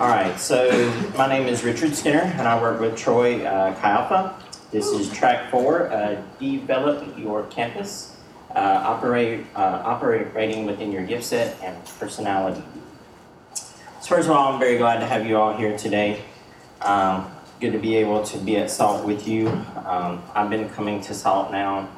[0.00, 4.32] All right, so my name is Richard Skinner, and I work with Troy uh.
[4.70, 8.16] This is track four, uh, develop your campus,
[8.56, 12.62] uh, operate, uh, operating within your gift set and personality.
[13.52, 16.22] So first of all, I'm very glad to have you all here today.
[16.80, 17.30] Um,
[17.60, 19.48] good to be able to be at SALT with you.
[19.84, 21.90] Um, I've been coming to SALT now.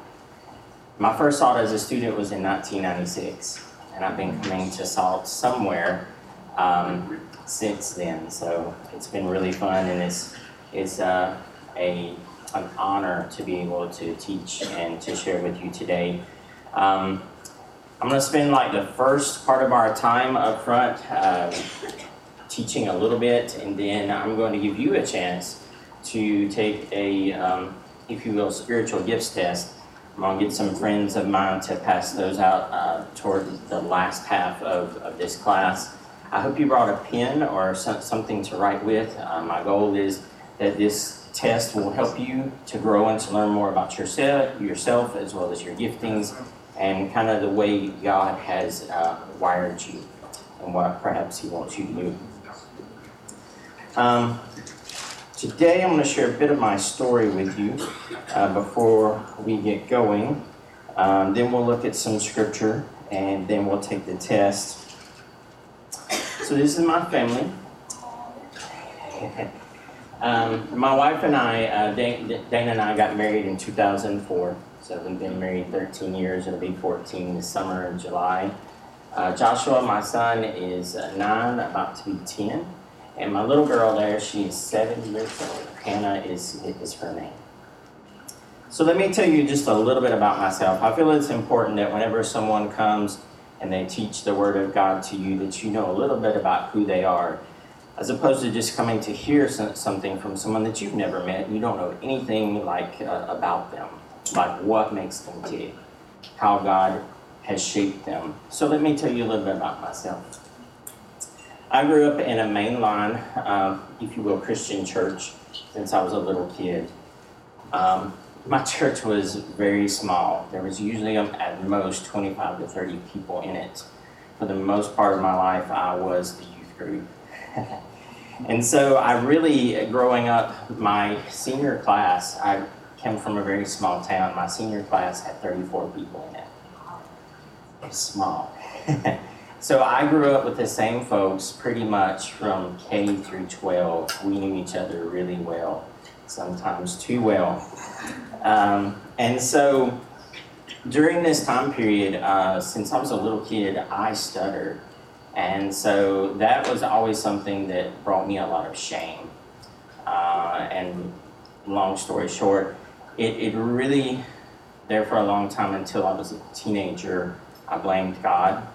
[0.99, 3.65] My first SALT as a student was in 1996,
[3.95, 6.09] and I've been coming to SALT somewhere
[6.57, 8.29] um, since then.
[8.29, 10.35] So it's been really fun, and it's
[10.71, 11.37] it's uh,
[11.75, 12.15] a
[12.53, 16.21] an honor to be able to teach and to share with you today.
[16.73, 17.23] Um,
[18.01, 21.53] I'm going to spend like the first part of our time up front um,
[22.49, 25.65] teaching a little bit, and then I'm going to give you a chance
[26.05, 27.75] to take a, um,
[28.09, 29.73] if you will, spiritual gifts test.
[30.15, 33.81] I'm going to get some friends of mine to pass those out uh, toward the
[33.81, 35.95] last half of, of this class.
[36.33, 39.15] I hope you brought a pen or some, something to write with.
[39.19, 40.23] Uh, my goal is
[40.57, 45.15] that this test will help you to grow and to learn more about yourself, yourself
[45.15, 46.35] as well as your giftings
[46.75, 50.03] and kind of the way God has uh, wired you
[50.63, 52.17] and what perhaps He wants you to do.
[53.95, 54.39] Um,
[55.37, 57.77] today, I'm going to share a bit of my story with you
[58.33, 60.43] uh, before we get going.
[60.95, 64.82] Um, then we'll look at some scripture and then we'll take the test.
[66.43, 67.49] So, this is my family.
[70.23, 74.55] Um, my wife and I, uh, Dana, Dana and I got married in 2004.
[74.81, 76.47] So we've been married 13 years.
[76.47, 78.49] It'll be 14 this summer in July.
[79.13, 82.65] Uh, Joshua, my son, is uh, nine, about to be 10.
[83.17, 85.67] And my little girl there, she is seven years old.
[85.83, 87.33] Hannah is, is her name.
[88.69, 90.81] So let me tell you just a little bit about myself.
[90.81, 93.19] I feel it's important that whenever someone comes
[93.63, 96.35] and they teach the Word of God to you, that you know a little bit
[96.35, 97.39] about who they are
[97.97, 101.59] as opposed to just coming to hear something from someone that you've never met you
[101.59, 103.87] don't know anything like uh, about them
[104.35, 105.75] like what makes them tick
[106.37, 107.03] how god
[107.43, 108.35] has shaped them.
[108.49, 110.39] So let me tell you a little bit about myself.
[111.69, 115.33] I grew up in a mainline uh, if you will christian church
[115.73, 116.89] since i was a little kid.
[117.71, 118.13] Um,
[118.45, 123.41] my church was very small there was usually um, at most 25 to 30 people
[123.41, 123.83] in it
[124.37, 127.07] for the most part of my life i was the youth group
[128.47, 132.65] and so I really, growing up, my senior class, I
[132.97, 134.35] came from a very small town.
[134.35, 136.47] My senior class had 34 people in it.
[137.81, 138.55] It was small.
[139.59, 144.25] so I grew up with the same folks pretty much from K through 12.
[144.25, 145.85] We knew each other really well,
[146.33, 147.65] sometimes too well.
[148.43, 149.99] Um, and so
[150.89, 154.81] during this time period, uh, since I was a little kid, I stuttered.
[155.35, 159.29] And so that was always something that brought me a lot of shame.
[160.05, 161.13] Uh, and
[161.65, 162.75] long story short,
[163.17, 164.19] it, it really,
[164.87, 167.35] there for a long time until I was a teenager,
[167.67, 168.67] I blamed God,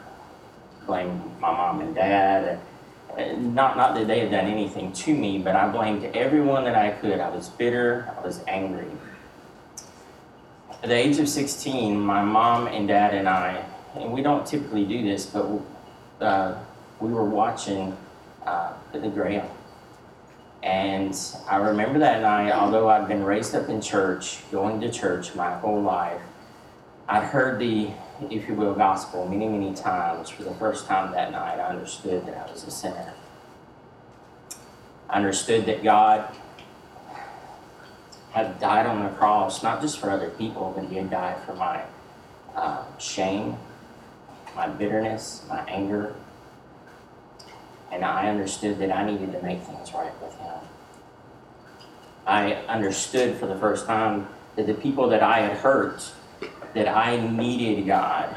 [0.86, 2.58] blamed my mom and dad.
[3.18, 6.90] Not, not that they had done anything to me, but I blamed everyone that I
[6.90, 7.18] could.
[7.18, 8.86] I was bitter, I was angry.
[10.82, 13.64] At the age of 16, my mom and dad and I,
[13.96, 15.60] and we don't typically do this, but
[16.20, 16.54] uh,
[17.00, 17.96] we were watching
[18.46, 19.48] uh, the Graham.
[20.62, 21.18] And
[21.48, 25.56] I remember that night, although I'd been raised up in church, going to church my
[25.58, 26.20] whole life,
[27.08, 27.90] I'd heard the,
[28.30, 30.28] if you will, gospel many, many times.
[30.28, 33.14] For the first time that night, I understood that I was a sinner.
[35.08, 36.34] I understood that God
[38.32, 41.54] had died on the cross, not just for other people, but He had died for
[41.54, 41.82] my
[42.54, 43.56] uh, shame,
[44.54, 46.14] my bitterness, my anger.
[47.90, 50.58] And I understood that I needed to make things right with Him.
[52.26, 56.12] I understood for the first time that the people that I had hurt,
[56.78, 58.36] that I needed God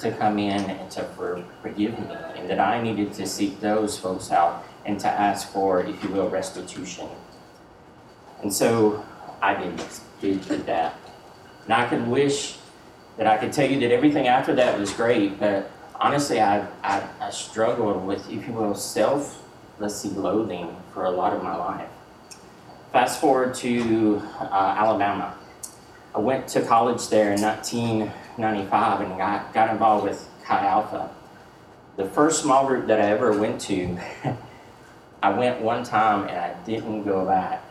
[0.00, 3.98] to come in and to for, forgive me, and that I needed to seek those
[3.98, 7.06] folks out and to ask for, if you will, restitution.
[8.40, 9.04] And so
[9.42, 9.84] I did,
[10.22, 10.94] did, did that.
[11.64, 12.56] And I could wish
[13.18, 17.06] that I could tell you that everything after that was great, but honestly, I, I,
[17.20, 19.44] I struggled with, if you will, self,
[19.78, 21.90] let's see, loathing for a lot of my life.
[22.90, 25.36] Fast forward to uh, Alabama.
[26.14, 31.10] I went to college there in 1995 and got, got involved with Chi Alpha.
[31.96, 33.98] The first small group that I ever went to,
[35.22, 37.64] I went one time and I didn't go back.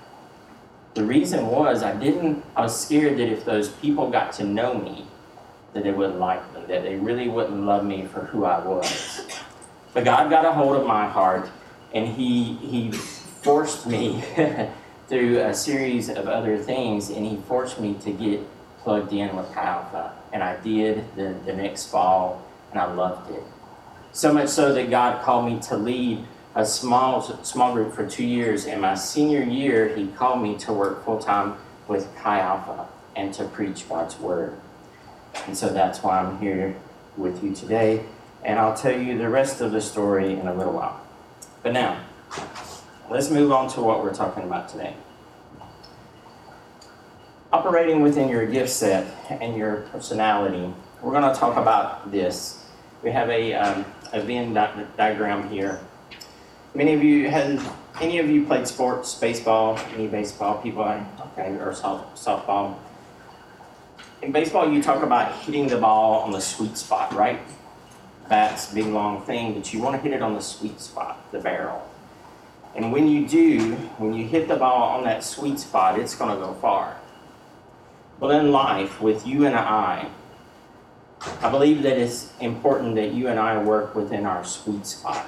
[0.95, 4.73] The reason was I didn't, I was scared that if those people got to know
[4.73, 5.05] me,
[5.73, 9.27] that they wouldn't like me, that they really wouldn't love me for who I was.
[9.93, 11.49] But God got a hold of my heart,
[11.93, 14.23] and he he forced me
[15.11, 18.39] through a series of other things, and he forced me to get
[18.79, 22.41] plugged in with Chi Alpha, and I did the, the next fall,
[22.71, 23.43] and I loved it.
[24.13, 26.23] So much so that God called me to lead
[26.55, 28.65] a small small group for two years.
[28.65, 31.57] In my senior year, He called me to work full time
[31.89, 34.57] with Chi Alpha and to preach God's word.
[35.45, 36.73] And so that's why I'm here
[37.17, 38.05] with you today,
[38.45, 41.01] and I'll tell you the rest of the story in a little while.
[41.63, 41.99] But now,
[43.11, 44.95] let's move on to what we're talking about today.
[47.51, 52.63] Operating within your gift set and your personality, we're going to talk about this.
[53.03, 55.81] We have a, um, a Venn di- diagram here.
[56.73, 57.59] Many of you had,
[57.99, 60.83] any of you played sports, baseball, any baseball people,
[61.33, 62.77] okay, or soft, softball?
[64.21, 67.41] In baseball, you talk about hitting the ball on the sweet spot, right?
[68.29, 71.29] Bat's a big long thing, but you want to hit it on the sweet spot,
[71.33, 71.90] the barrel.
[72.75, 76.33] And when you do, when you hit the ball on that sweet spot, it's going
[76.33, 76.97] to go far.
[78.19, 80.09] Well, in life, with you and I,
[81.41, 85.25] I believe that it's important that you and I work within our sweet spot.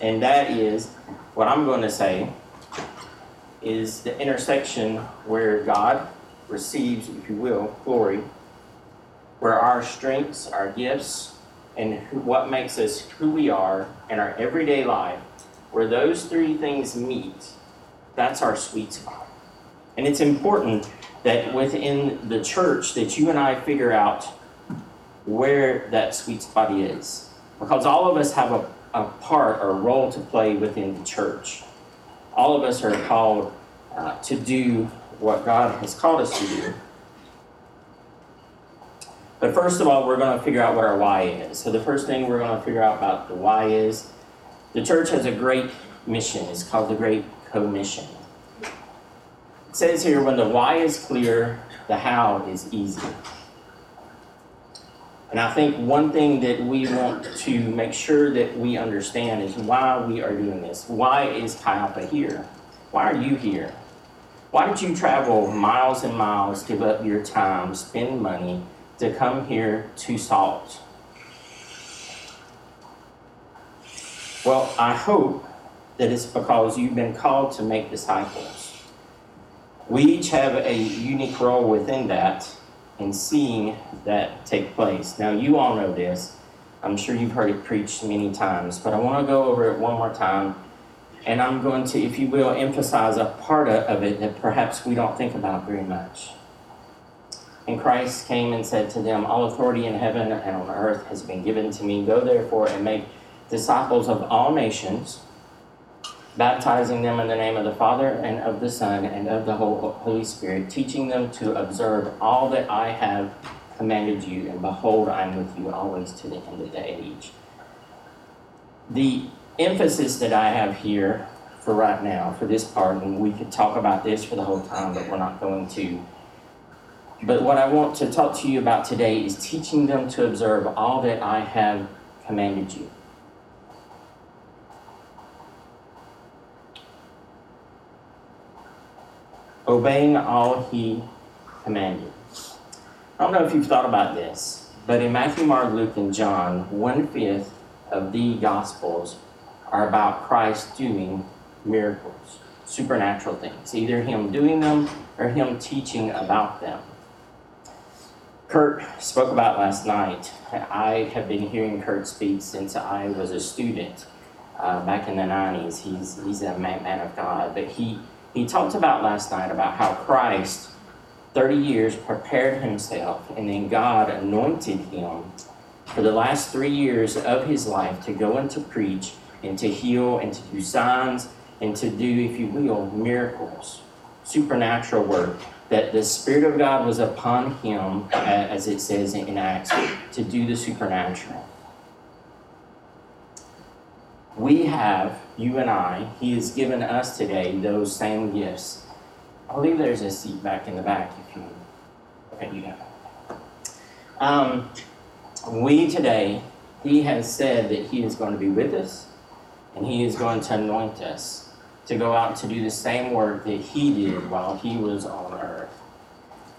[0.00, 0.88] And that is
[1.34, 2.28] what I'm going to say
[3.62, 6.06] is the intersection where God
[6.48, 8.20] receives, if you will, glory,
[9.40, 11.34] where our strengths, our gifts,
[11.76, 15.20] and what makes us who we are in our everyday life,
[15.72, 17.50] where those three things meet,
[18.14, 19.26] that's our sweet spot.
[19.96, 20.90] And it's important
[21.22, 24.24] that within the church that you and I figure out
[25.24, 27.30] where that sweet spot is.
[27.58, 31.04] Because all of us have a, a part or a role to play within the
[31.04, 31.62] church.
[32.34, 33.52] All of us are called
[33.94, 34.84] uh, to do
[35.18, 36.74] what God has called us to do.
[39.40, 41.58] But first of all, we're going to figure out what our why is.
[41.58, 44.10] So the first thing we're going to figure out about the why is
[44.76, 45.70] the church has a great
[46.06, 46.44] mission.
[46.50, 48.04] It's called the Great Commission.
[48.60, 48.68] It
[49.72, 51.58] says here when the why is clear,
[51.88, 53.00] the how is easy.
[55.30, 59.54] And I think one thing that we want to make sure that we understand is
[59.54, 60.84] why we are doing this.
[60.88, 62.46] Why is Chi here?
[62.90, 63.72] Why are you here?
[64.50, 68.62] Why did you travel miles and miles, give up your time, spend money
[68.98, 70.82] to come here to Salt?
[74.46, 75.44] Well, I hope
[75.96, 78.80] that it's because you've been called to make disciples.
[79.88, 82.48] We each have a unique role within that
[83.00, 85.18] in seeing that take place.
[85.18, 86.36] Now, you all know this.
[86.84, 89.80] I'm sure you've heard it preached many times, but I want to go over it
[89.80, 90.54] one more time.
[91.26, 94.94] And I'm going to, if you will, emphasize a part of it that perhaps we
[94.94, 96.30] don't think about very much.
[97.66, 101.22] And Christ came and said to them, All authority in heaven and on earth has
[101.22, 102.06] been given to me.
[102.06, 103.06] Go therefore and make
[103.50, 105.20] disciples of all nations,
[106.36, 109.56] baptizing them in the name of the Father and of the Son and of the
[109.56, 113.32] Holy Spirit, teaching them to observe all that I have
[113.78, 114.48] commanded you.
[114.50, 117.30] And behold, I am with you always to the end of the age.
[118.90, 119.24] The
[119.58, 121.26] emphasis that I have here
[121.60, 124.60] for right now, for this part, and we could talk about this for the whole
[124.62, 126.00] time, but we're not going to.
[127.22, 130.66] But what I want to talk to you about today is teaching them to observe
[130.66, 131.88] all that I have
[132.26, 132.90] commanded you.
[139.68, 141.02] Obeying all he
[141.64, 142.12] commanded.
[143.18, 146.70] I don't know if you've thought about this, but in Matthew, Mark, Luke, and John,
[146.70, 147.52] one fifth
[147.90, 149.16] of the Gospels
[149.72, 151.26] are about Christ doing
[151.64, 156.80] miracles, supernatural things, either Him doing them or Him teaching about them.
[158.48, 160.32] Kurt spoke about last night.
[160.52, 164.06] I have been hearing Kurt speak since I was a student
[164.58, 165.82] uh, back in the 90s.
[165.82, 167.98] He's, he's a man, man of God, but he,
[168.36, 170.68] he talked about last night about how Christ,
[171.32, 175.24] 30 years, prepared himself, and then God anointed him
[175.86, 179.68] for the last three years of his life to go and to preach and to
[179.68, 181.28] heal and to do signs
[181.62, 183.80] and to do, if you will, miracles,
[184.24, 185.38] supernatural work.
[185.70, 189.70] That the Spirit of God was upon him, as it says in Acts,
[190.12, 191.48] to do the supernatural.
[194.36, 198.84] We have, you and I, He has given us today those same gifts.
[199.48, 201.44] I believe there's a seat back in the back if you.
[202.34, 203.40] Okay, you got.
[204.20, 204.70] Um,
[205.50, 206.42] we today,
[206.82, 209.06] He has said that He is going to be with us
[209.74, 211.48] and He is going to anoint us
[211.86, 215.32] to go out to do the same work that He did while He was on
[215.32, 215.70] earth.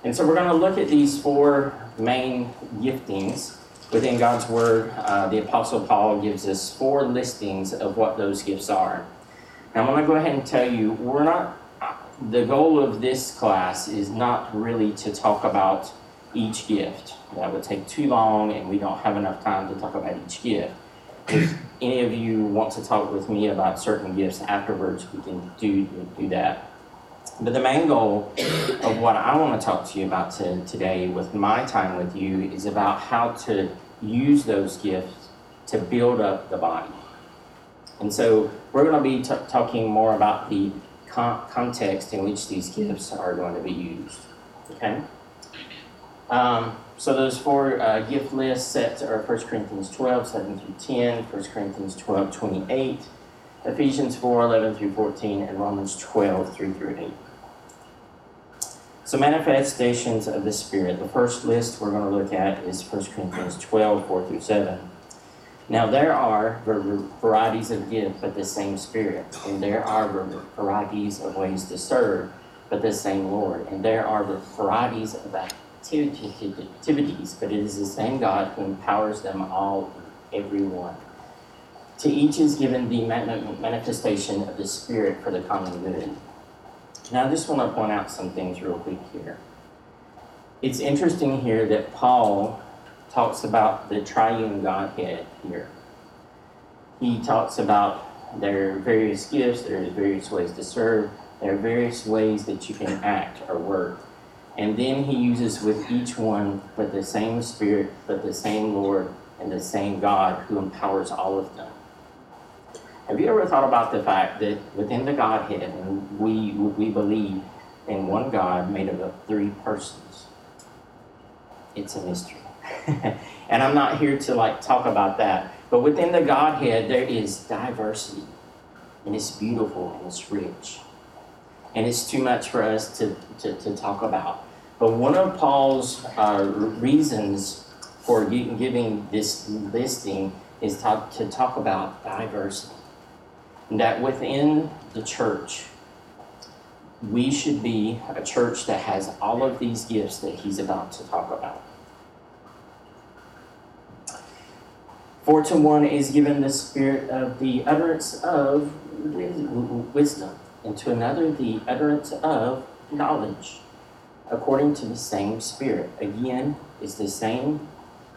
[0.04, 3.58] And so we're going to look at these four main giftings
[3.92, 4.92] within God's Word.
[4.98, 9.06] Uh, the Apostle Paul gives us four listings of what those gifts are.
[9.74, 11.58] Now, I'm going to go ahead and tell you, we're not,
[12.32, 15.92] the goal of this class is not really to talk about
[16.34, 17.14] each gift.
[17.36, 20.42] That would take too long, and we don't have enough time to talk about each
[20.44, 20.74] gift.
[21.28, 25.52] If any of you want to talk with me about certain gifts afterwards, we can
[25.60, 25.84] do,
[26.18, 26.72] do that.
[27.40, 28.32] But the main goal
[28.84, 32.16] of what I want to talk to you about to, today with my time with
[32.16, 33.70] you is about how to
[34.02, 35.30] use those gifts
[35.68, 36.94] to build up the body.
[38.00, 40.72] And so we're going to be t- talking more about the
[41.08, 44.20] con- context in which these gifts are going to be used.
[44.72, 45.02] Okay?
[46.30, 51.24] Um, so those four uh, gift lists set are 1 Corinthians 12, 7 through 10,
[51.24, 53.00] 1 Corinthians 12, 28,
[53.66, 57.12] Ephesians 4, 11 through 14, and Romans 12, 3 through 8.
[59.04, 61.00] So manifestations of the Spirit.
[61.00, 64.80] The first list we're going to look at is 1 Corinthians 12, 4 through 7.
[65.70, 66.62] Now there are
[67.22, 69.26] varieties of gifts, but the same Spirit.
[69.46, 70.08] And there are
[70.56, 72.32] varieties of ways to serve,
[72.70, 73.68] but the same Lord.
[73.68, 74.24] And there are
[74.56, 79.92] varieties of activities, but it is the same God who empowers them all,
[80.34, 80.96] everyone.
[82.00, 86.16] To each is given the manifestation of the Spirit for the common good.
[87.12, 89.38] Now, I just want to point out some things real quick here.
[90.62, 92.62] It's interesting here that Paul
[93.10, 95.70] talks about the triune Godhead here.
[97.00, 101.10] He talks about there are various gifts, there are various ways to serve,
[101.42, 104.06] there are various ways that you can act or work.
[104.58, 109.14] And then he uses with each one, but the same Spirit, but the same Lord,
[109.40, 111.72] and the same God who empowers all of them.
[113.08, 115.72] Have you ever thought about the fact that within the Godhead,
[116.20, 117.42] we, we believe
[117.88, 120.26] in one God made up of three persons?
[121.74, 122.42] It's a mystery.
[122.88, 125.54] and I'm not here to like talk about that.
[125.70, 128.24] But within the Godhead, there is diversity.
[129.06, 130.80] And it's beautiful and it's rich.
[131.76, 134.44] And it's too much for us to, to, to talk about.
[134.80, 137.70] But one of Paul's uh, reasons
[138.02, 142.77] for giving this listing is to talk about diversity
[143.72, 145.66] that within the church,
[147.02, 151.04] we should be a church that has all of these gifts that he's about to
[151.08, 151.62] talk about.
[155.24, 158.72] For to one is given the spirit of the utterance of
[159.94, 163.60] wisdom, and to another the utterance of knowledge,
[164.32, 165.90] according to the same spirit.
[166.00, 167.68] Again, is the same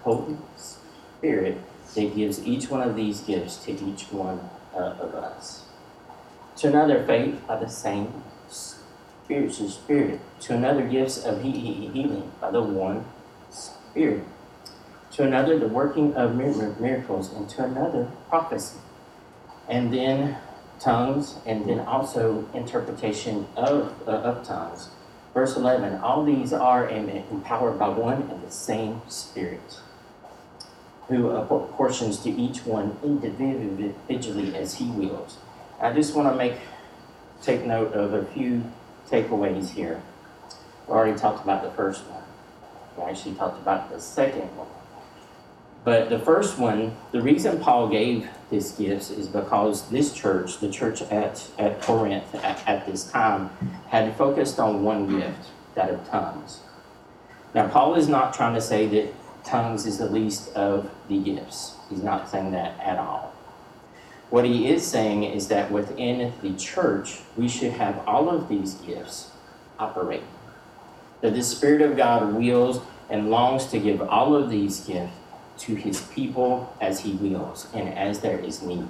[0.02, 1.58] potent spirit
[1.94, 5.64] that gives each one of these gifts to each one uh, of us.
[6.56, 10.20] To another, faith by the same spiritual spirit.
[10.40, 13.04] To another, gifts of healing by the one
[13.50, 14.24] spirit.
[15.12, 17.32] To another, the working of miracles.
[17.32, 18.78] And to another, prophecy.
[19.68, 20.36] And then
[20.78, 24.88] tongues, and then also interpretation of, uh, of tongues.
[25.32, 29.80] Verse 11 All these are empowered by one and the same Spirit
[31.10, 35.38] who apportions to each one individually as he wills.
[35.80, 36.54] I just want to make
[37.42, 38.62] take note of a few
[39.08, 40.00] takeaways here.
[40.86, 42.22] We already talked about the first one.
[42.96, 44.68] We actually talked about the second one.
[45.82, 50.70] But the first one, the reason Paul gave this gifts is because this church, the
[50.70, 53.50] church at, at Corinth at, at this time,
[53.88, 56.60] had focused on one gift, that of tongues.
[57.54, 59.14] Now, Paul is not trying to say that
[59.44, 61.74] tongues is the least of the gifts.
[61.88, 63.32] He's not saying that at all.
[64.30, 68.74] What he is saying is that within the church, we should have all of these
[68.74, 69.30] gifts
[69.78, 70.22] operate.
[71.20, 75.12] That the Spirit of God wills and longs to give all of these gifts
[75.58, 78.86] to his people as he wills and as there is need.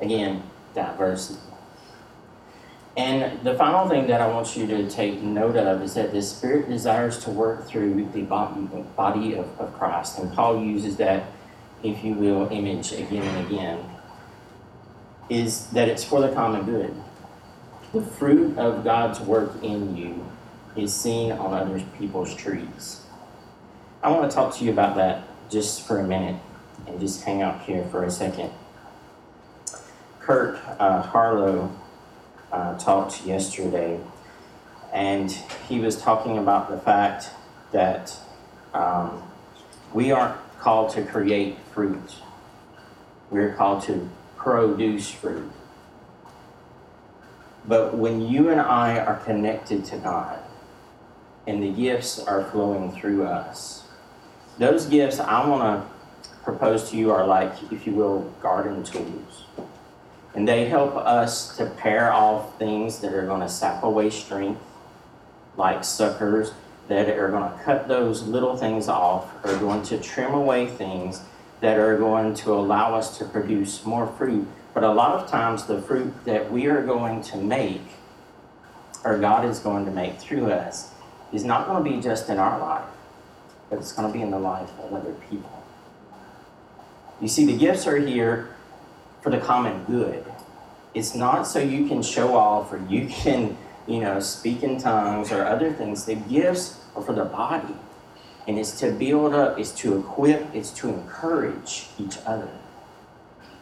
[0.00, 0.42] Again,
[0.74, 1.51] diversity.
[2.96, 6.20] And the final thing that I want you to take note of is that the
[6.20, 10.18] Spirit desires to work through the body of, of Christ.
[10.18, 11.24] And Paul uses that,
[11.82, 13.78] if you will, image again and again,
[15.30, 16.94] is that it's for the common good.
[17.94, 20.26] The fruit of God's work in you
[20.76, 23.00] is seen on other people's trees.
[24.02, 26.36] I want to talk to you about that just for a minute
[26.86, 28.50] and just hang out here for a second.
[30.20, 31.74] Kurt uh, Harlow
[32.52, 33.98] uh, talked yesterday,
[34.92, 35.30] and
[35.68, 37.30] he was talking about the fact
[37.72, 38.16] that
[38.74, 39.22] um,
[39.92, 42.14] we aren't called to create fruit,
[43.30, 45.50] we're called to produce fruit.
[47.66, 50.40] But when you and I are connected to God
[51.46, 53.84] and the gifts are flowing through us,
[54.58, 59.44] those gifts I want to propose to you are like, if you will, garden tools.
[60.34, 64.60] And they help us to pare off things that are going to sap away strength,
[65.56, 66.52] like suckers
[66.88, 71.22] that are going to cut those little things off, are going to trim away things
[71.60, 74.46] that are going to allow us to produce more fruit.
[74.74, 77.82] But a lot of times, the fruit that we are going to make,
[79.04, 80.92] or God is going to make through us,
[81.32, 82.88] is not going to be just in our life,
[83.68, 85.62] but it's going to be in the life of other people.
[87.20, 88.51] You see, the gifts are here
[89.22, 90.24] for the common good.
[90.94, 95.32] It's not so you can show off or you can, you know, speak in tongues
[95.32, 96.04] or other things.
[96.04, 97.74] The gifts are for the body.
[98.46, 102.50] And it's to build up, it's to equip, it's to encourage each other.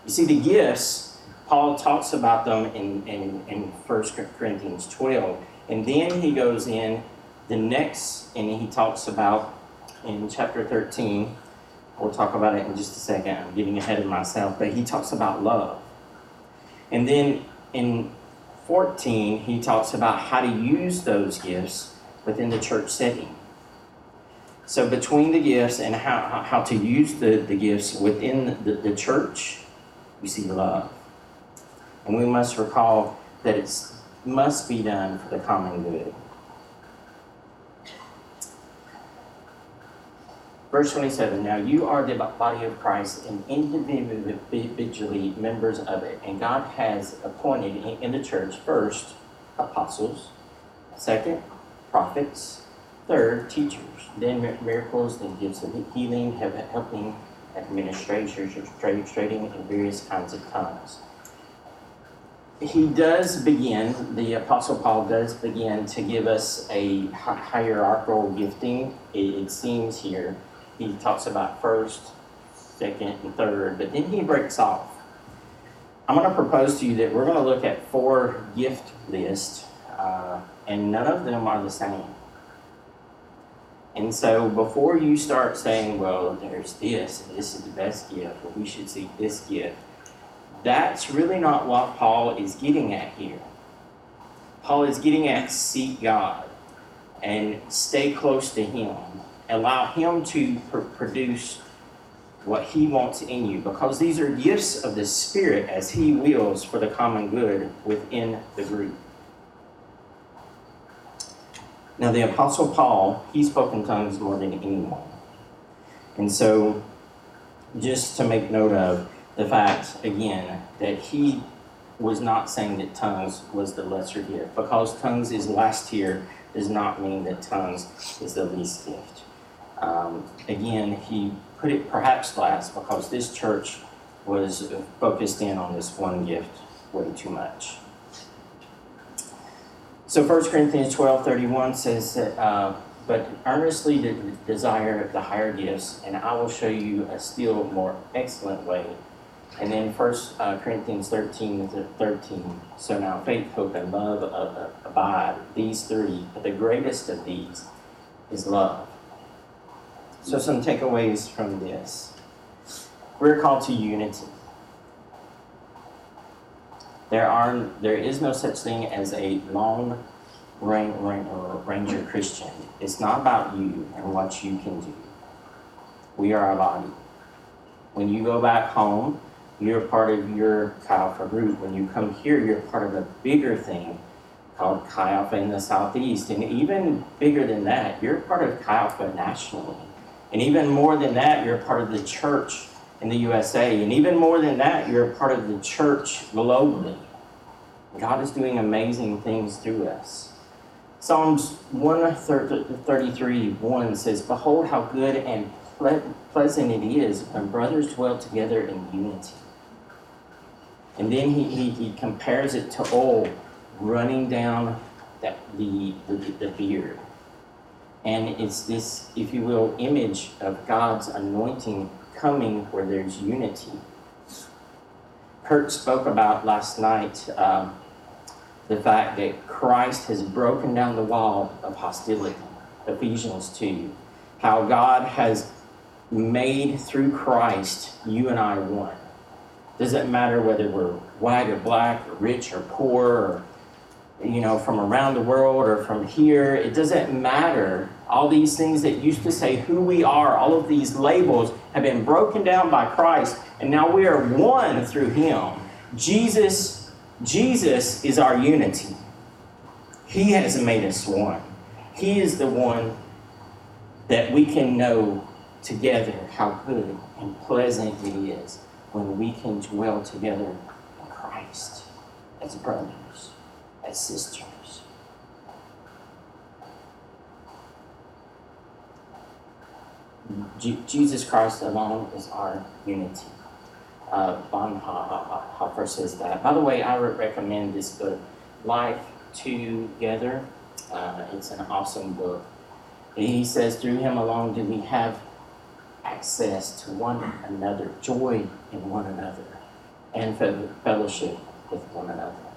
[0.05, 4.03] You see, the gifts, Paul talks about them in, in, in 1
[4.39, 5.39] Corinthians 12.
[5.69, 7.03] And then he goes in
[7.49, 9.55] the next, and he talks about
[10.05, 11.37] in chapter 13,
[12.01, 13.37] we'll talk about it in just a second.
[13.37, 15.81] I'm getting ahead of myself, but he talks about love.
[16.91, 18.11] And then in
[18.67, 23.35] 14, he talks about how to use those gifts within the church setting.
[24.67, 28.95] So between the gifts and how, how to use the, the gifts within the, the
[28.95, 29.59] church,
[30.23, 30.93] we see love.
[32.07, 33.93] And we must recall that it
[34.25, 36.15] must be done for the common good.
[40.71, 46.21] Verse 27 Now you are the body of Christ and individually members of it.
[46.25, 49.15] And God has appointed in the church first
[49.59, 50.29] apostles,
[50.97, 51.43] second
[51.91, 52.63] prophets,
[53.09, 53.81] third teachers,
[54.17, 57.17] then miracles, then gifts of healing, helping,
[57.57, 60.99] administrators, trading, and various kinds of tongues.
[62.61, 69.51] He does begin, the Apostle Paul does begin to give us a hierarchical gifting, it
[69.51, 70.37] seems here
[70.81, 72.01] he talks about first,
[72.55, 74.89] second, and third, but then he breaks off.
[76.09, 79.67] I'm going to propose to you that we're going to look at four gift lists,
[79.99, 82.03] uh, and none of them are the same.
[83.95, 88.43] And so before you start saying, well, there's this, and this is the best gift,
[88.45, 89.77] or we should seek this gift,
[90.65, 93.41] that's really not what Paul is getting at here.
[94.63, 96.49] Paul is getting at seek God
[97.23, 98.97] and stay close to Him
[99.51, 101.61] allow Him to pr- produce
[102.45, 106.65] what He wants in you because these are gifts of the Spirit as He wills
[106.65, 108.95] for the common good within the group.
[111.99, 115.03] Now, the Apostle Paul, he spoke in tongues more than anyone.
[116.17, 116.83] And so,
[117.79, 121.43] just to make note of the fact, again, that he
[121.99, 124.57] was not saying that tongues was the lesser gift.
[124.57, 127.87] Because tongues is last here does not mean that tongues
[128.23, 129.20] is the least gift.
[129.81, 133.79] Um, again, he put it perhaps last because this church
[134.27, 136.59] was focused in on this one gift
[136.93, 137.77] way too much.
[140.07, 142.75] So 1 Corinthians 12 31 says that, uh,
[143.07, 144.15] but earnestly de-
[144.47, 148.85] desire the higher gifts, and I will show you a still more excellent way.
[149.61, 152.61] And then 1 uh, Corinthians 13 13.
[152.77, 154.23] So now faith, hope, and love
[154.85, 157.67] abide, these three, but the greatest of these
[158.33, 158.90] is love.
[160.23, 162.13] So, some takeaways from this
[163.21, 164.27] we're called to unity.
[167.11, 170.03] There are there is no such thing as a lone
[170.61, 172.51] ranger Christian.
[172.81, 174.95] It's not about you and what you can do.
[176.17, 176.89] We are a body.
[177.95, 179.21] When you go back home,
[179.61, 181.61] you're part of your Chi Alpha group.
[181.61, 183.99] When you come here, you're part of a bigger thing
[184.57, 186.31] called Chi Alpha in the Southeast.
[186.31, 189.77] And even bigger than that, you're part of Chi Alpha nationally.
[190.33, 192.67] And even more than that, you're a part of the church
[193.01, 193.83] in the USA.
[193.83, 196.97] And even more than that, you're a part of the church globally.
[197.99, 200.33] God is doing amazing things through us.
[201.01, 208.19] Psalms 133 1 says, Behold, how good and ple- pleasant it is when brothers dwell
[208.19, 209.33] together in unity.
[210.99, 213.33] And then he, he, he compares it to oil
[213.81, 214.79] running down
[215.23, 216.99] that, the, the, the beard.
[218.05, 223.73] And it's this, if you will, image of God's anointing coming where there's unity.
[225.45, 227.75] Kurt spoke about last night um,
[228.69, 232.37] the fact that Christ has broken down the wall of hostility.
[232.87, 233.93] Ephesians 2.
[234.39, 235.51] How God has
[236.11, 238.97] made through Christ you and I one.
[239.79, 243.45] Doesn't matter whether we're white or black or rich or poor or
[244.23, 246.55] you know, from around the world or from here.
[246.55, 247.89] It doesn't matter.
[248.09, 251.83] All these things that used to say who we are, all of these labels have
[251.83, 255.55] been broken down by Christ, and now we are one through Him.
[255.97, 256.91] Jesus,
[257.23, 258.97] Jesus is our unity.
[260.07, 261.41] He has made us one.
[261.95, 262.97] He is the one
[264.09, 265.27] that we can know
[265.63, 268.59] together how good and pleasant it is
[268.93, 270.59] when we can dwell together in
[271.11, 271.85] Christ
[272.43, 272.91] as brothers,
[273.87, 274.83] as sisters.
[280.87, 283.27] Jesus Christ alone is our unity.
[284.11, 286.43] Uh, Bonhoeffer says that.
[286.43, 288.19] By the way, I would recommend this book,
[288.65, 289.01] Life
[289.33, 290.45] Together.
[290.93, 292.45] Uh, it's an awesome book.
[293.17, 295.21] He says, through him alone do we have
[296.05, 299.45] access to one another, joy in one another,
[300.15, 301.39] and fellowship
[301.71, 302.50] with one another.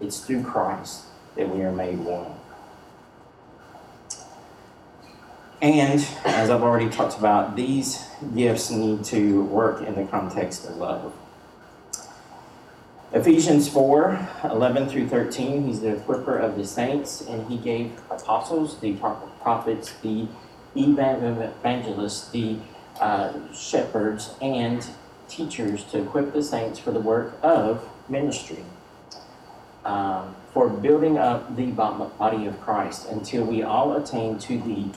[0.00, 1.04] It's through Christ
[1.36, 2.32] that we are made one.
[5.62, 10.76] And as I've already talked about, these gifts need to work in the context of
[10.76, 11.14] love.
[13.12, 18.78] Ephesians 4 11 through 13, he's the equiper of the saints, and he gave apostles,
[18.80, 18.94] the
[19.40, 20.28] prophets, the
[20.76, 22.58] evangelists, the
[23.00, 24.86] uh, shepherds, and
[25.28, 28.64] teachers to equip the saints for the work of ministry,
[29.86, 34.88] um, for building up the body of Christ until we all attain to the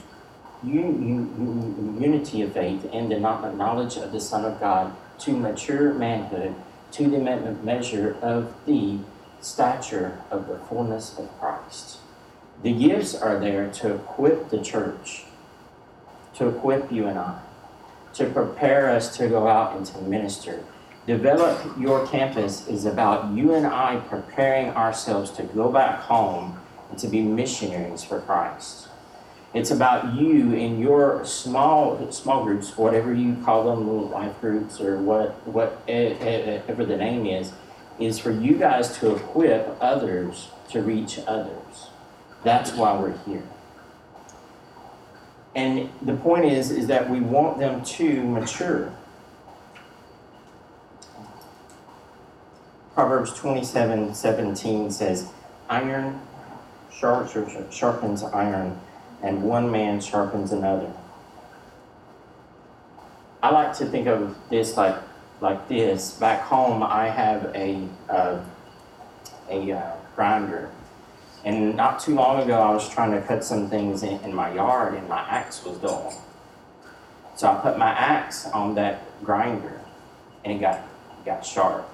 [0.63, 6.55] unity of faith and the knowledge of the Son of God to mature manhood,
[6.93, 8.97] to the measure of the
[9.41, 11.99] stature of the fullness of Christ.
[12.63, 15.25] The gifts are there to equip the church,
[16.35, 17.41] to equip you and I,
[18.15, 20.63] to prepare us to go out and to minister.
[21.09, 26.59] Develop Your Campus is about you and I preparing ourselves to go back home
[26.91, 28.89] and to be missionaries for Christ.
[29.55, 34.79] It's about you in your small small groups, whatever you call them, little life groups
[34.79, 37.53] or what eh, eh, eh, whatever the name is,
[37.99, 41.87] is for you guys to equip others to reach others.
[42.43, 43.49] That's why we're here.
[45.55, 48.93] And the point is, is that we want them to mature.
[52.99, 55.29] Proverbs 27 17 says,
[55.69, 56.19] Iron
[56.91, 58.77] sharpens iron
[59.23, 60.91] and one man sharpens another.
[63.41, 64.97] I like to think of this like
[65.39, 66.11] like this.
[66.15, 68.43] Back home, I have a uh,
[69.49, 70.69] a uh, grinder,
[71.45, 74.53] and not too long ago, I was trying to cut some things in, in my
[74.53, 76.21] yard, and my axe was dull.
[77.37, 79.79] So I put my axe on that grinder,
[80.43, 80.85] and it got
[81.23, 81.89] got sharp.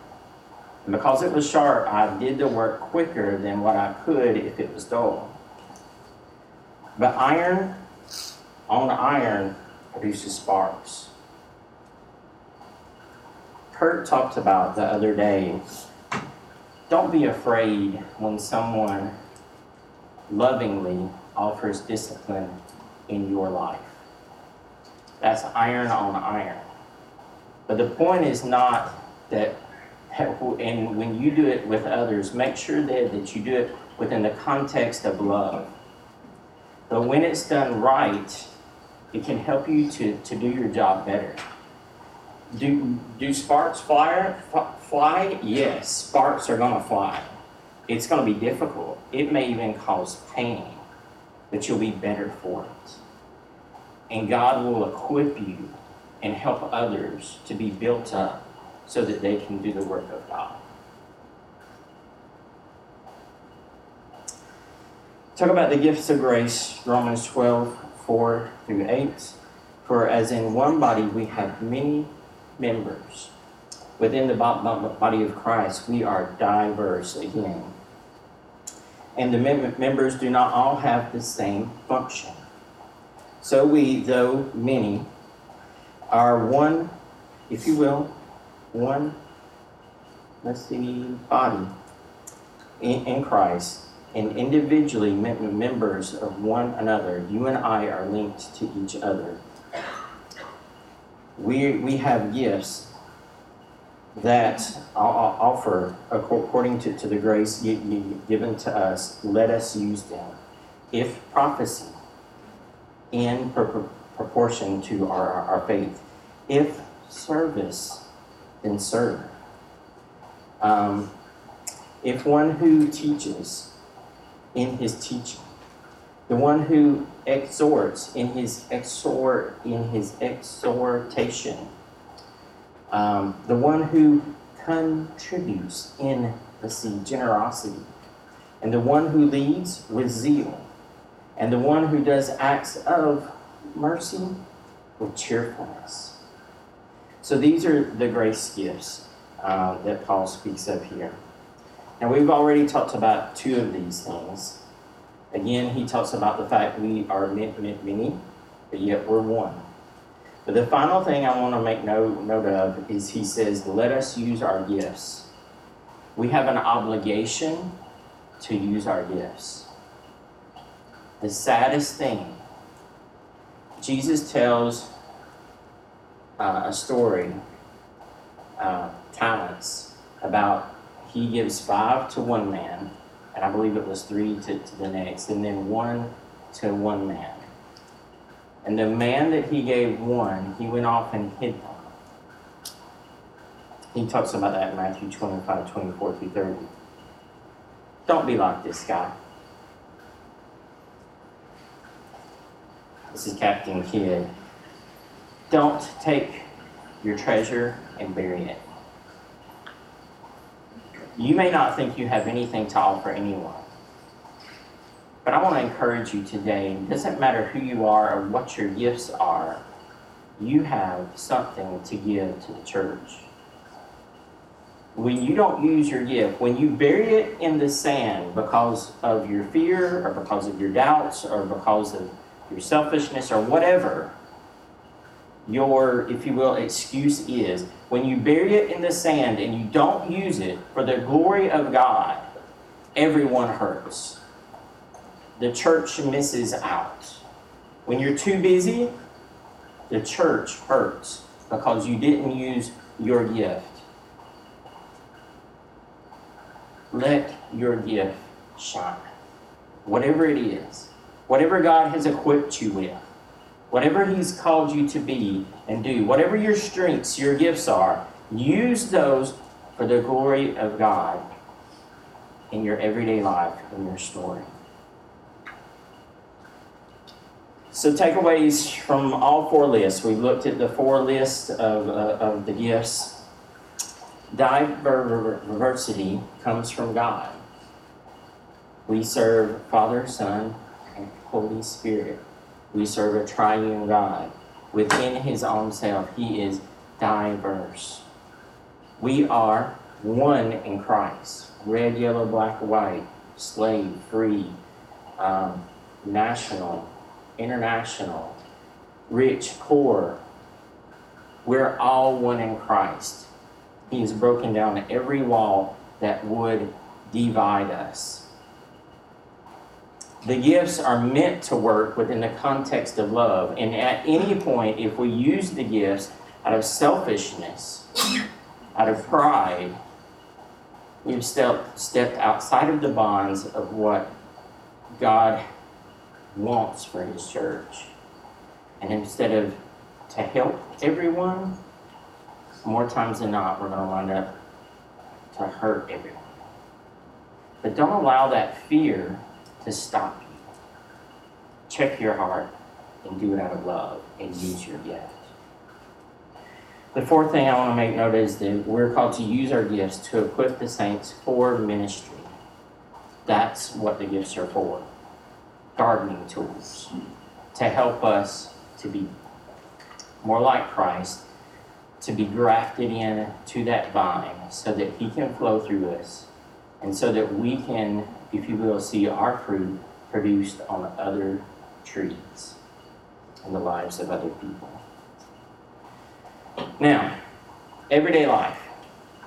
[0.85, 4.59] And because it was sharp, I did the work quicker than what I could if
[4.59, 5.31] it was dull.
[6.97, 7.75] But iron
[8.69, 9.55] on iron
[9.91, 11.09] produces sparks.
[13.73, 15.59] Kurt talked about the other day
[16.89, 19.11] don't be afraid when someone
[20.31, 22.49] lovingly offers discipline
[23.09, 23.79] in your life.
[25.19, 26.59] That's iron on iron.
[27.67, 28.93] But the point is not
[29.31, 29.55] that,
[30.17, 34.23] and when you do it with others, make sure that, that you do it within
[34.23, 35.67] the context of love.
[36.89, 38.47] But when it's done right,
[39.13, 41.35] it can help you to, to do your job better.
[42.57, 44.35] Do, do sparks fly,
[44.81, 45.39] fly?
[45.43, 47.21] Yes, sparks are going to fly.
[47.87, 48.99] It's going to be difficult.
[49.11, 50.65] It may even cause pain,
[51.51, 52.91] but you'll be better for it.
[54.11, 55.69] And God will equip you
[56.21, 58.44] and help others to be built up
[58.87, 60.55] so that they can do the work of God.
[65.35, 69.33] Talk about the gifts of grace, Romans 12, 4 through 8.
[69.85, 72.07] For as in one body we have many
[72.57, 73.29] members,
[73.99, 77.63] within the body of Christ we are diverse again.
[79.17, 82.31] And the mem- members do not all have the same function.
[83.41, 85.05] So we, though many,
[86.09, 86.89] are one,
[87.49, 88.14] if you will,
[88.75, 89.15] one,
[90.43, 91.65] let's see, body
[92.81, 93.81] in, in Christ
[94.13, 97.25] and individually members of one another.
[97.29, 99.37] You and I are linked to each other.
[101.37, 102.93] We, we have gifts
[104.17, 110.31] that offer, according to, to the grace given to us, let us use them.
[110.93, 111.87] If prophecy,
[113.11, 116.01] in proportion to our, our faith.
[116.49, 118.04] If service,
[118.65, 119.21] then serve.
[120.61, 121.11] Um,
[122.03, 123.71] if one who teaches,
[124.55, 125.41] in his teaching.
[126.29, 131.67] The one who exhorts in his exhort in his exhortation.
[132.91, 134.23] Um, the one who
[134.63, 137.83] contributes in the seed, generosity,
[138.61, 140.65] and the one who leads with zeal,
[141.37, 143.31] and the one who does acts of
[143.75, 144.29] mercy
[144.97, 146.14] with cheerfulness.
[147.25, 149.07] So these are the grace gifts
[149.41, 151.11] uh, that Paul speaks of here.
[151.99, 154.59] Now, we've already talked about two of these things.
[155.33, 158.15] Again, he talks about the fact we are many,
[158.69, 159.59] but yet we're one.
[160.45, 163.91] But the final thing I want to make note, note of is he says, let
[163.91, 165.25] us use our gifts.
[166.15, 167.71] We have an obligation
[168.41, 169.65] to use our gifts.
[171.23, 172.37] The saddest thing,
[173.81, 174.91] Jesus tells
[176.39, 177.33] uh, a story,
[178.59, 180.75] uh, talents, about
[181.13, 182.91] he gives five to one man,
[183.35, 186.13] and I believe it was three to, to the next, and then one
[186.55, 187.35] to one man.
[188.65, 191.71] And the man that he gave one, he went off and hid them.
[193.93, 196.59] He talks about that in Matthew 25, 24 through 30.
[198.07, 199.11] Don't be like this guy.
[203.13, 204.27] This is Captain Kidd.
[205.55, 206.41] Don't take
[207.01, 208.61] your treasure and bury it.
[211.17, 213.63] You may not think you have anything to offer anyone.
[215.23, 218.57] But I want to encourage you today it doesn't matter who you are or what
[218.57, 219.63] your gifts are,
[220.41, 223.19] you have something to give to the church.
[224.95, 229.31] When you don't use your gift, when you bury it in the sand because of
[229.31, 232.11] your fear or because of your doubts or because of
[232.51, 234.11] your selfishness or whatever,
[235.47, 239.65] your, if you will, excuse is, when you bury it in the sand and you
[239.65, 242.19] don't use it for the glory of God,
[242.95, 244.19] everyone hurts
[245.39, 247.03] the church misses out.
[247.85, 248.89] When you're too busy,
[249.89, 253.65] the church hurts because you didn't use your gift.
[256.91, 258.17] Let your gift
[258.57, 258.95] shine.
[259.83, 260.89] Whatever it is,
[261.27, 262.97] whatever God has equipped you with,
[263.75, 268.89] whatever He's called you to be and do, whatever your strengths, your gifts are, use
[268.89, 269.33] those
[269.75, 271.21] for the glory of God
[272.53, 274.43] in your everyday life, in your story.
[277.71, 280.05] So takeaways from all four lists.
[280.05, 283.23] We've looked at the four lists of, uh, of the gifts.
[284.37, 287.29] Diversity comes from God.
[288.87, 290.55] We serve Father, Son,
[290.95, 292.24] and Holy Spirit.
[292.75, 294.33] We serve a triune God.
[294.73, 296.59] Within his own self, he is
[296.99, 298.01] diverse.
[298.99, 301.51] We are one in Christ.
[301.65, 303.07] Red, yellow, black, white,
[303.37, 304.47] slave, free,
[305.17, 305.63] um,
[306.03, 306.89] national,
[307.37, 308.35] international,
[309.09, 310.19] rich, poor.
[311.45, 313.27] We're all one in Christ.
[313.89, 316.73] He has broken down every wall that would
[317.13, 318.24] divide us.
[320.25, 323.55] The gifts are meant to work within the context of love.
[323.57, 326.11] And at any point, if we use the gifts
[326.43, 327.85] out of selfishness,
[328.75, 329.75] out of pride,
[331.03, 334.11] we've stepped, stepped outside of the bonds of what
[334.99, 335.43] God
[336.35, 337.85] wants for his church.
[338.81, 339.53] And instead of
[340.09, 341.57] to help everyone,
[342.65, 344.35] more times than not, we're going to wind up
[345.37, 346.23] to hurt everyone.
[347.61, 349.19] But don't allow that fear
[349.65, 350.27] to stop you.
[351.69, 352.47] Check your heart
[353.03, 355.11] and do it out of love and use your gift.
[356.93, 359.65] The fourth thing I want to make note is that we're called to use our
[359.65, 362.15] gifts to equip the saints for ministry.
[363.25, 364.85] That's what the gifts are for
[365.77, 366.89] gardening tools
[367.55, 369.07] to help us to be
[370.23, 371.21] more like Christ,
[372.01, 376.27] to be grafted in to that vine so that He can flow through us
[376.81, 379.79] and so that we can, if you will, see our fruit
[380.11, 381.41] produced on other
[381.83, 382.55] trees
[383.45, 384.69] in the lives of other people.
[386.79, 387.17] Now,
[387.91, 388.59] everyday life.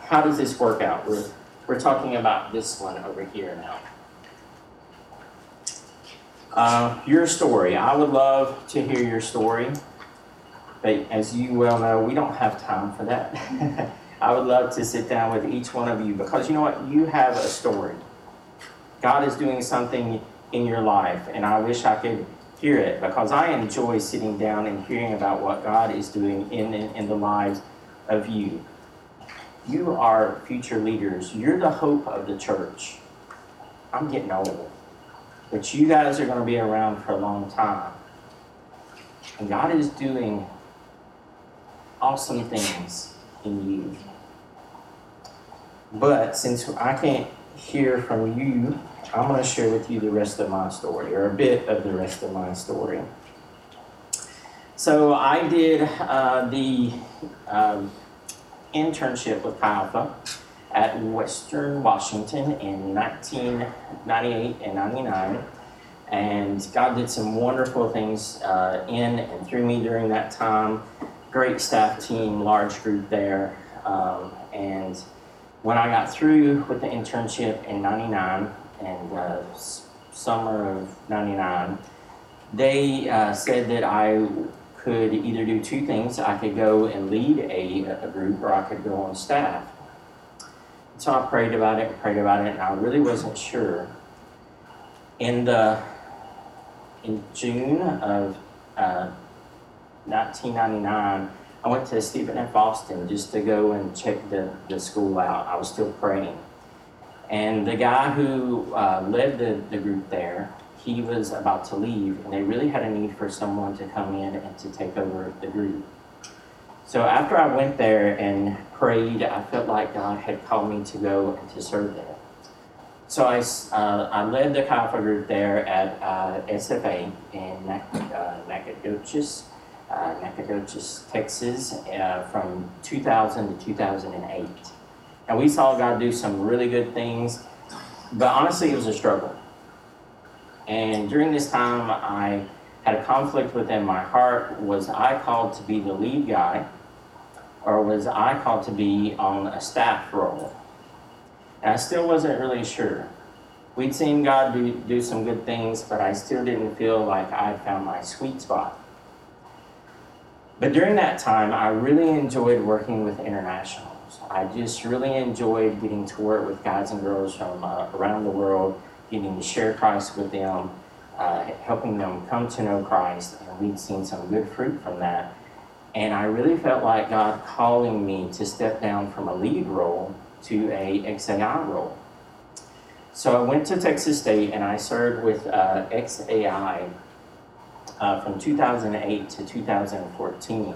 [0.00, 1.06] How does this work out?
[1.06, 1.30] We're,
[1.66, 3.78] we're talking about this one over here now.
[6.52, 7.76] Uh, your story.
[7.76, 9.70] I would love to hear your story,
[10.82, 13.92] but as you well know, we don't have time for that.
[14.20, 16.88] I would love to sit down with each one of you because you know what?
[16.88, 17.94] You have a story.
[19.00, 20.20] God is doing something
[20.52, 22.26] in your life, and I wish I could
[22.60, 26.74] hear it because I enjoy sitting down and hearing about what God is doing in,
[26.74, 27.60] in, in the lives
[28.08, 28.64] of you.
[29.68, 31.34] You are future leaders.
[31.34, 32.96] You're the hope of the church.
[33.92, 34.70] I'm getting old.
[35.50, 37.92] But you guys are going to be around for a long time.
[39.38, 40.46] And God is doing
[42.00, 43.96] awesome things in you.
[45.92, 48.78] But since I can't hear from you,
[49.14, 51.84] I'm going to share with you the rest of my story, or a bit of
[51.84, 53.00] the rest of my story.
[54.76, 56.92] So I did uh, the
[57.48, 57.90] um,
[58.74, 60.14] internship with Chi Alpha
[60.72, 65.44] at Western Washington in 1998 and 99.
[66.10, 70.82] And God did some wonderful things uh, in and through me during that time.
[71.30, 73.56] Great staff team, large group there.
[73.84, 75.02] Um, and
[75.68, 78.50] when I got through with the internship in 99
[78.80, 79.42] and uh,
[80.12, 81.76] summer of 99,
[82.54, 84.26] they uh, said that I
[84.78, 86.18] could either do two things.
[86.18, 89.62] I could go and lead a, a group or I could go on staff.
[90.96, 93.88] So I prayed about it, prayed about it, and I really wasn't sure.
[95.18, 95.82] In the
[97.04, 98.38] in June of
[98.78, 99.10] uh,
[100.06, 101.30] 1999,
[101.64, 102.54] I went to Stephen F.
[102.54, 105.46] Austin just to go and check the, the school out.
[105.46, 106.38] I was still praying.
[107.30, 112.24] And the guy who uh, led the, the group there, he was about to leave,
[112.24, 115.32] and they really had a need for someone to come in and to take over
[115.40, 115.84] the group.
[116.86, 120.98] So after I went there and prayed, I felt like God had called me to
[120.98, 122.14] go and to serve there.
[123.08, 129.44] So I, uh, I led the Chi group there at uh, SFA in uh, Nacogdoches,
[129.90, 134.46] uh, Nacogdoches, Texas, uh, from 2000 to 2008.
[135.28, 137.42] And we saw God do some really good things,
[138.12, 139.34] but honestly, it was a struggle.
[140.66, 142.44] And during this time, I
[142.84, 144.60] had a conflict within my heart.
[144.60, 146.66] Was I called to be the lead guy,
[147.64, 150.54] or was I called to be on a staff role?
[151.62, 153.08] And I still wasn't really sure.
[153.76, 157.56] We'd seen God do, do some good things, but I still didn't feel like I
[157.58, 158.77] found my sweet spot.
[160.60, 164.18] But during that time, I really enjoyed working with internationals.
[164.28, 168.30] I just really enjoyed getting to work with guys and girls from uh, around the
[168.30, 170.70] world, getting to share Christ with them,
[171.16, 175.34] uh, helping them come to know Christ, and we'd seen some good fruit from that.
[175.94, 180.14] And I really felt like God calling me to step down from a lead role
[180.44, 181.96] to a XAI role.
[183.12, 186.88] So I went to Texas State and I served with uh, XAI
[188.00, 190.74] uh, from 2008 to 2014.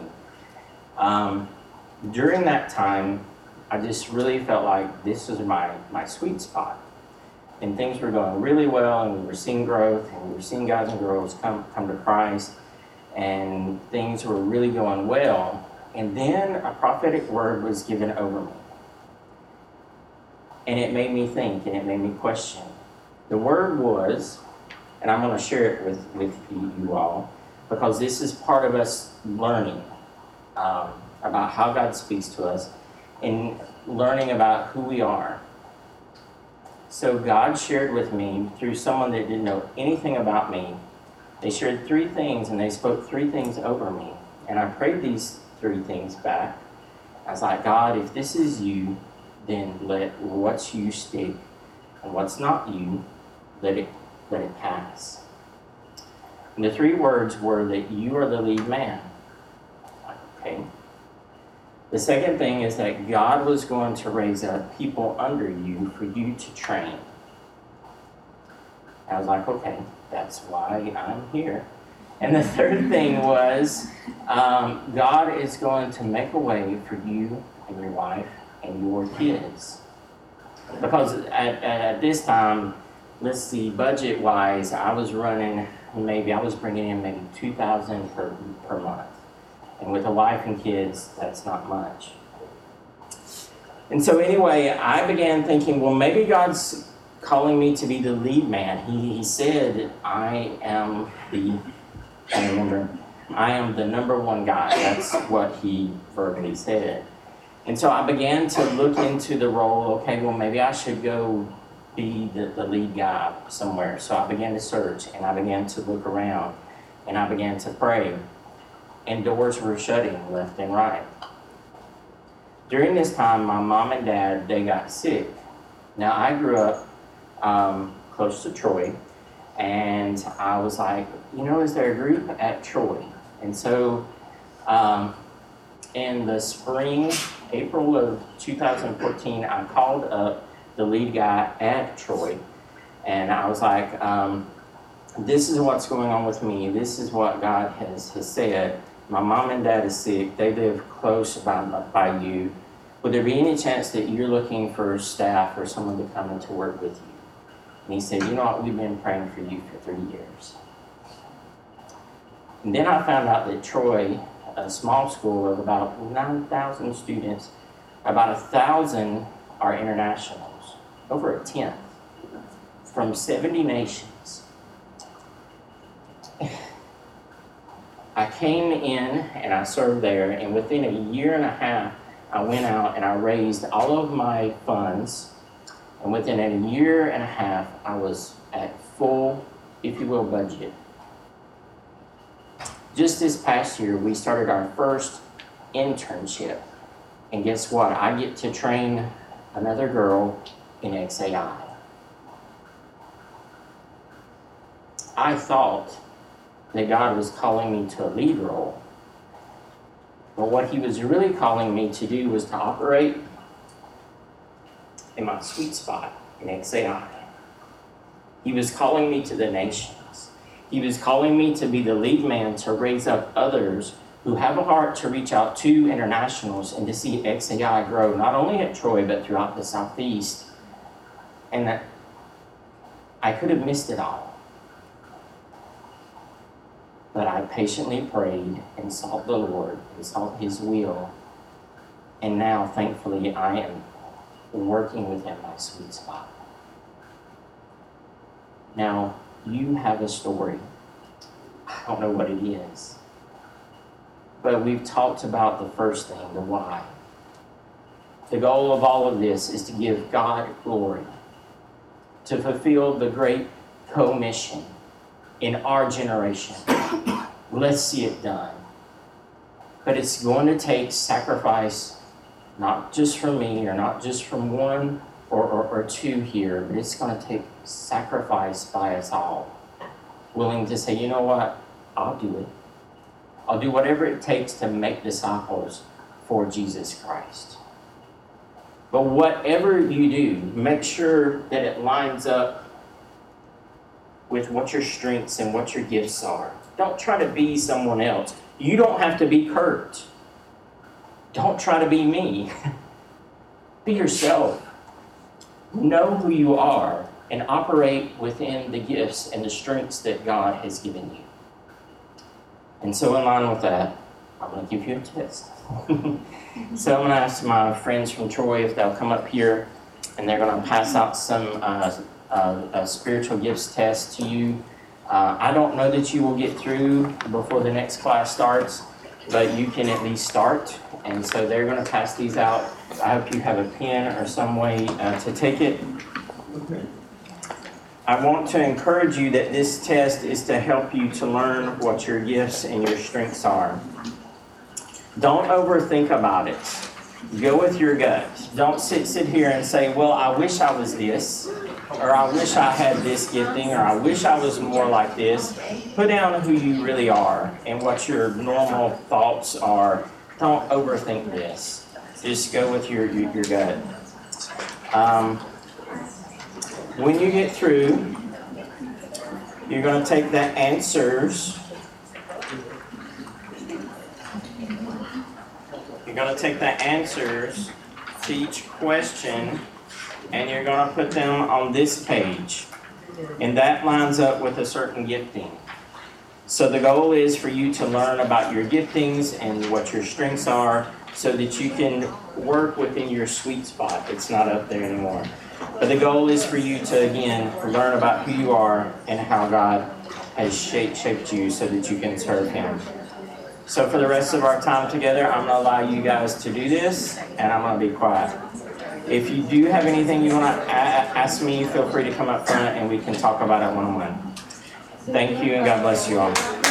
[0.98, 1.48] Um,
[2.11, 3.25] during that time,
[3.70, 6.79] I just really felt like this was my, my sweet spot.
[7.61, 10.66] And things were going really well, and we were seeing growth, and we were seeing
[10.66, 12.53] guys and girls come, come to Christ,
[13.16, 15.68] and things were really going well.
[15.94, 18.53] And then a prophetic word was given over me.
[20.66, 22.62] And it made me think and it made me question.
[23.29, 24.38] The word was,
[25.02, 27.30] and I'm going to share it with, with you, all,
[27.68, 29.82] because this is part of us learning
[30.56, 32.70] um, about how God speaks to us
[33.22, 35.40] and learning about who we are.
[36.88, 40.74] So God shared with me through someone that didn't know anything about me.
[41.40, 44.12] They shared three things and they spoke three things over me.
[44.48, 46.58] And I prayed these three things back.
[47.26, 48.96] I was like, God, if this is you,
[49.46, 51.34] then let what's you stick
[52.02, 53.04] and what's not you,
[53.62, 53.88] let it
[54.32, 55.22] let it pass.
[56.56, 59.00] And the three words were that you are the lead man.
[60.40, 60.62] Okay.
[61.90, 66.04] The second thing is that God was going to raise up people under you for
[66.04, 66.98] you to train.
[69.08, 69.78] I was like, okay,
[70.10, 71.64] that's why I'm here.
[72.20, 73.88] And the third thing was
[74.26, 78.26] um, God is going to make a way for you and your wife
[78.62, 79.80] and your kids.
[80.80, 82.74] Because at, at this time,
[83.22, 88.08] let's see, budget wise, I was running maybe I was bringing in maybe two thousand
[88.14, 88.35] per
[88.66, 89.08] per month,
[89.80, 92.11] and with a wife and kids, that's not much.
[93.90, 96.88] And so anyway, I began thinking, well, maybe God's
[97.20, 98.90] calling me to be the lead man.
[98.90, 101.58] He, he said, I am the,
[102.35, 102.88] I remember,
[103.30, 104.70] I am the number one guy.
[104.70, 107.04] That's what he verbally said.
[107.66, 110.00] And so I began to look into the role.
[110.00, 111.46] Okay, well, maybe I should go
[111.96, 113.98] be the, the lead guy somewhere.
[113.98, 116.56] So I began to search and I began to look around
[117.06, 118.16] and I began to pray.
[119.06, 121.02] And doors were shutting left and right.
[122.68, 125.26] During this time, my mom and dad, they got sick.
[125.96, 126.88] Now, I grew up
[127.42, 128.94] um, close to Troy,
[129.58, 133.04] and I was like, you know, is there a group at Troy?
[133.42, 134.06] And so
[134.66, 135.14] um,
[135.94, 137.12] in the spring,
[137.52, 142.38] April of 2014, I called up the lead guy at Troy,
[143.04, 144.46] and I was like, um,
[145.18, 146.70] this is what's going on with me.
[146.70, 148.81] This is what God has, has said.
[149.08, 150.37] My mom and dad is sick.
[150.37, 152.54] They live close by, by you.
[153.02, 156.40] Would there be any chance that you're looking for staff or someone to come and
[156.42, 157.12] to work with you?
[157.85, 158.64] And he said, You know what?
[158.64, 160.54] We've been praying for you for three years.
[162.64, 164.20] And then I found out that Troy,
[164.56, 167.50] a small school of about 9,000 students,
[168.04, 169.27] about a thousand
[169.60, 170.41] are internationals,
[171.13, 171.77] over a tenth,
[172.85, 174.42] from 70 nations.
[178.17, 181.94] I came in and I served there, and within a year and a half,
[182.31, 185.31] I went out and I raised all of my funds.
[186.02, 189.44] And within a year and a half, I was at full,
[189.83, 190.73] if you will, budget.
[192.96, 195.21] Just this past year, we started our first
[195.75, 196.60] internship.
[197.33, 197.92] And guess what?
[197.92, 199.08] I get to train
[199.54, 200.42] another girl
[200.83, 201.56] in XAI.
[205.16, 205.96] I thought
[206.72, 208.80] that God was calling me to a lead role.
[210.37, 213.16] But what He was really calling me to do was to operate
[215.16, 217.06] in my sweet spot in XAI.
[218.44, 220.30] He was calling me to the nations.
[220.70, 224.56] He was calling me to be the lead man to raise up others who have
[224.56, 228.74] a heart to reach out to internationals and to see XAI grow, not only at
[228.74, 230.46] Troy, but throughout the Southeast.
[231.53, 231.85] And that
[233.23, 234.35] I could have missed it all.
[237.15, 241.11] But I patiently prayed and sought the Lord and sought His will.
[242.23, 243.83] And now, thankfully, I am
[244.53, 246.29] working with within my sweet spot.
[248.77, 250.59] Now, you have a story.
[251.67, 252.96] I don't know what it is.
[254.42, 256.85] But we've talked about the first thing, the why.
[258.31, 261.05] The goal of all of this is to give God glory,
[262.27, 263.48] to fulfill the great
[263.92, 264.64] commission
[265.40, 266.56] in our generation.
[267.50, 268.54] Let's see it done.
[269.85, 271.96] But it's going to take sacrifice,
[272.58, 276.79] not just from me or not just from one or, or, or two here, but
[276.79, 279.58] it's going to take sacrifice by us all.
[280.35, 281.58] Willing to say, you know what?
[281.96, 282.46] I'll do it.
[283.48, 285.83] I'll do whatever it takes to make disciples
[286.27, 287.58] for Jesus Christ.
[288.92, 292.68] But whatever you do, make sure that it lines up
[294.28, 296.52] with what your strengths and what your gifts are.
[296.76, 298.34] Don't try to be someone else.
[298.58, 300.04] You don't have to be Kurt.
[301.32, 302.52] Don't try to be me.
[303.86, 304.62] be yourself.
[305.72, 310.78] Know who you are and operate within the gifts and the strengths that God has
[310.78, 311.24] given you.
[312.82, 313.96] And so, in line with that,
[314.42, 315.46] I'm going to give you a test.
[316.74, 319.68] so, I'm going to ask my friends from Troy if they'll come up here
[320.18, 321.96] and they're going to pass out some uh,
[322.30, 324.62] uh, a spiritual gifts test to you.
[325.08, 328.82] Uh, I don't know that you will get through before the next class starts,
[329.30, 330.78] but you can at least start.
[331.04, 332.64] And so they're going to pass these out.
[333.02, 335.80] I hope you have a pen or some way uh, to take it.
[338.06, 342.06] I want to encourage you that this test is to help you to learn what
[342.06, 343.80] your gifts and your strengths are.
[345.21, 346.58] Don't overthink about it.
[347.40, 348.27] Go with your gut.
[348.56, 351.48] Don't sit sit here and say, "Well, I wish I was this."
[352.00, 355.58] or I wish I had this gifting, or I wish I was more like this.
[355.94, 360.08] Put down who you really are and what your normal thoughts are.
[360.38, 361.87] Don't overthink this.
[362.23, 363.77] Just go with your, your, your gut.
[364.94, 365.38] Um,
[366.96, 368.17] when you get through,
[369.69, 371.58] you're going to take the answers.
[376.13, 377.71] You're going to take the answers
[378.25, 379.58] to each question
[380.31, 382.67] and you're going to put them on this page.
[383.40, 385.50] And that lines up with a certain gifting.
[386.46, 390.46] So the goal is for you to learn about your giftings and what your strengths
[390.46, 392.06] are so that you can
[392.37, 394.04] work within your sweet spot.
[394.10, 395.25] It's not up there anymore.
[395.81, 399.48] But the goal is for you to, again, learn about who you are and how
[399.48, 399.90] God
[400.37, 402.79] has shaped, shaped you so that you can serve Him.
[403.73, 406.52] So for the rest of our time together, I'm going to allow you guys to
[406.52, 408.38] do this, and I'm going to be quiet.
[409.08, 412.46] If you do have anything you want to ask me, feel free to come up
[412.46, 414.35] front and we can talk about it one on one.
[415.06, 416.62] Thank you, and God bless you all.